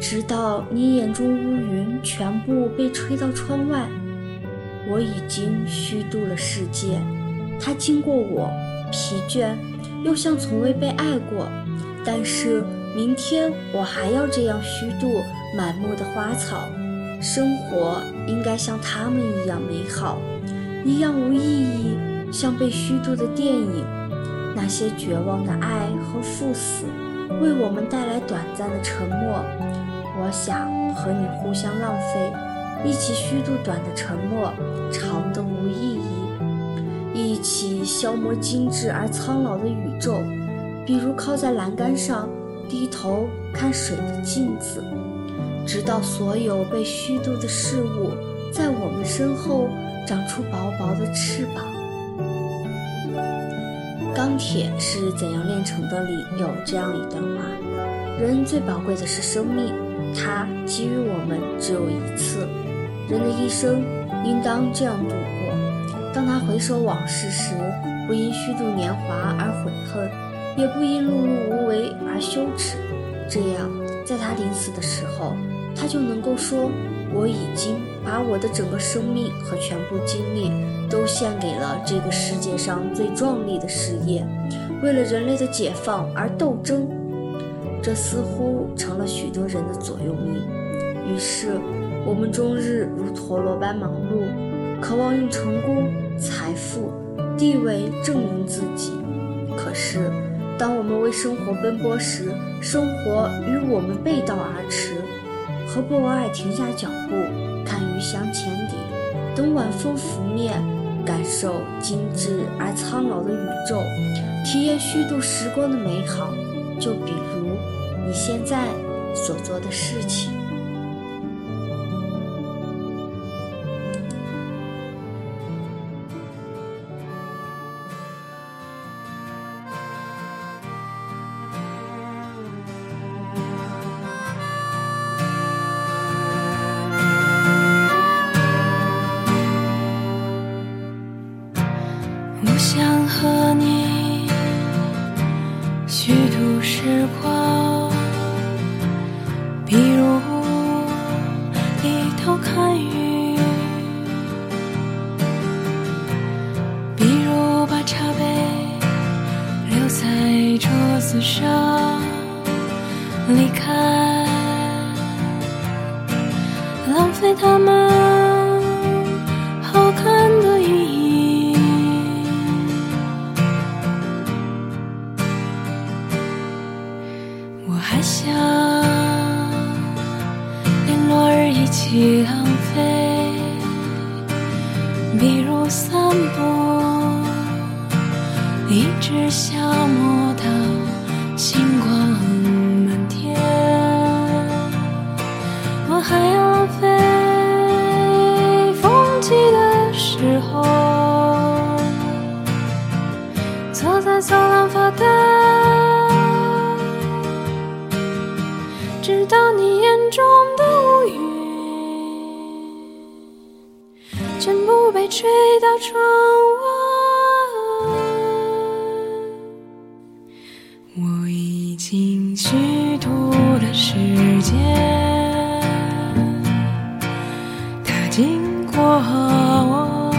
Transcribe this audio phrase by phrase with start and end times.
[0.00, 3.86] 直到你眼中乌云全部被吹到窗外。
[4.90, 7.00] 我已经虚度了世界，
[7.60, 8.50] 它经过我，
[8.90, 9.54] 疲倦，
[10.04, 11.46] 又像从未被爱过。
[12.04, 12.62] 但是
[12.96, 15.22] 明天我还要这样虚度
[15.56, 16.68] 满目的花草。
[17.20, 20.18] 生活应该像他们一样美好，
[20.84, 21.96] 一样无意义，
[22.32, 23.84] 像被虚度的电影。
[24.54, 26.84] 那些绝望的爱和赴死，
[27.40, 29.44] 为我们带来短暂的沉默。
[30.20, 32.32] 我想和你互相浪费，
[32.84, 34.52] 一起虚度短的沉默，
[34.90, 40.20] 长的无意义，一起消磨精致而苍老的宇宙。
[40.84, 42.28] 比如靠在栏杆上，
[42.68, 44.82] 低头看水的镜子。
[45.66, 48.10] 直到所有被虚度的事物
[48.50, 49.68] 在我们身后
[50.06, 51.64] 长出薄薄的翅膀。
[54.18, 57.44] 《钢铁是怎样炼成的》里有这样一段话：
[58.20, 59.72] 人最宝贵的是生命，
[60.12, 62.40] 它给予我们只有一次。
[63.08, 63.80] 人的一生
[64.24, 67.54] 应当这样度过：当他回首往事时，
[68.08, 70.10] 不因虚度年华而悔恨，
[70.56, 72.76] 也不因碌碌无为而羞耻。
[73.30, 73.70] 这样，
[74.04, 75.36] 在他临死的时候。
[75.80, 76.68] 他就能够说
[77.14, 80.50] ：“我已经把我的整个生命和全部精力
[80.90, 84.26] 都献给了这个世界上最壮丽的事业，
[84.82, 86.88] 为了人类的解放而斗争。”
[87.80, 90.42] 这似乎成了许多人的座右铭。
[91.06, 91.58] 于是，
[92.04, 96.92] 我们终日如陀螺般忙碌，渴望用成功、财富、
[97.36, 98.92] 地位证明自己。
[99.56, 100.10] 可是，
[100.58, 104.96] 当我们为生活奔波时，生活与我们背道而驰。
[105.68, 107.14] 何不偶尔停下脚步，
[107.64, 108.74] 看鱼翔浅底，
[109.36, 110.60] 等晚风拂面，
[111.08, 113.80] 感受精致而苍老的宇宙，
[114.44, 116.34] 体验虚度时光的美好？
[116.78, 117.56] 就比如
[118.06, 118.66] 你现在
[119.14, 120.37] 所做的事情。
[161.10, 161.42] 自杀，
[163.28, 163.72] 离开，
[166.92, 167.87] 浪费他们
[210.10, 210.24] 中
[210.56, 211.20] 的乌云
[214.40, 215.28] 全部被吹
[215.60, 216.00] 到窗
[216.54, 216.62] 外。
[220.96, 223.94] 我已经虚度了时
[224.42, 224.56] 间，
[227.84, 230.10] 它经过我，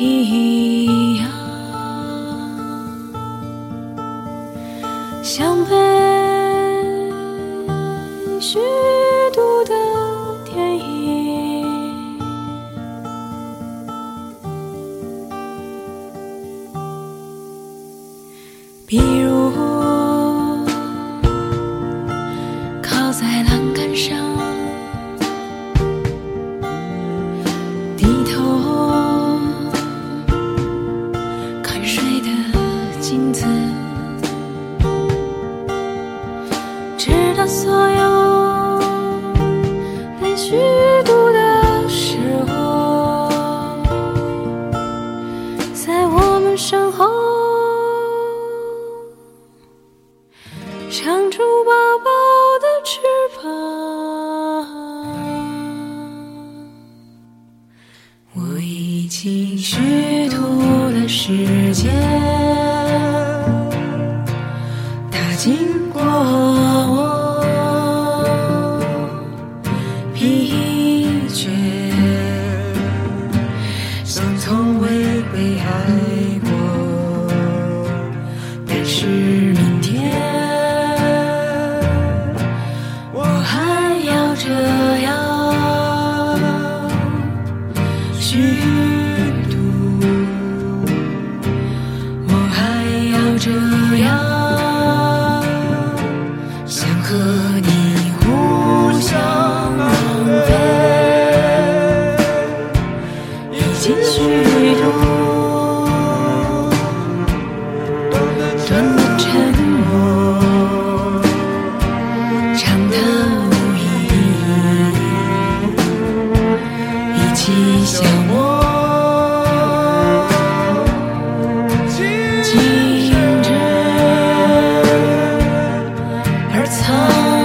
[0.00, 1.30] 一样。
[5.22, 5.70] 像被
[8.40, 8.58] 虚
[9.32, 9.74] 度的
[10.44, 12.18] 电影
[18.86, 19.49] 比如
[37.40, 38.78] 把所有
[40.20, 40.58] 被虚
[41.06, 43.30] 度的时候，
[45.72, 47.06] 在我们身后
[50.90, 51.72] 长出宝
[52.04, 52.10] 宝
[52.60, 53.00] 的翅
[53.40, 53.48] 膀，
[58.34, 60.36] 我已经虚度
[60.90, 62.09] 了时间。
[108.70, 109.28] 变得沉
[109.88, 109.90] 默
[112.56, 112.96] 长大
[113.50, 113.82] 无疑
[117.16, 117.42] 一起
[126.52, 127.39] 而沧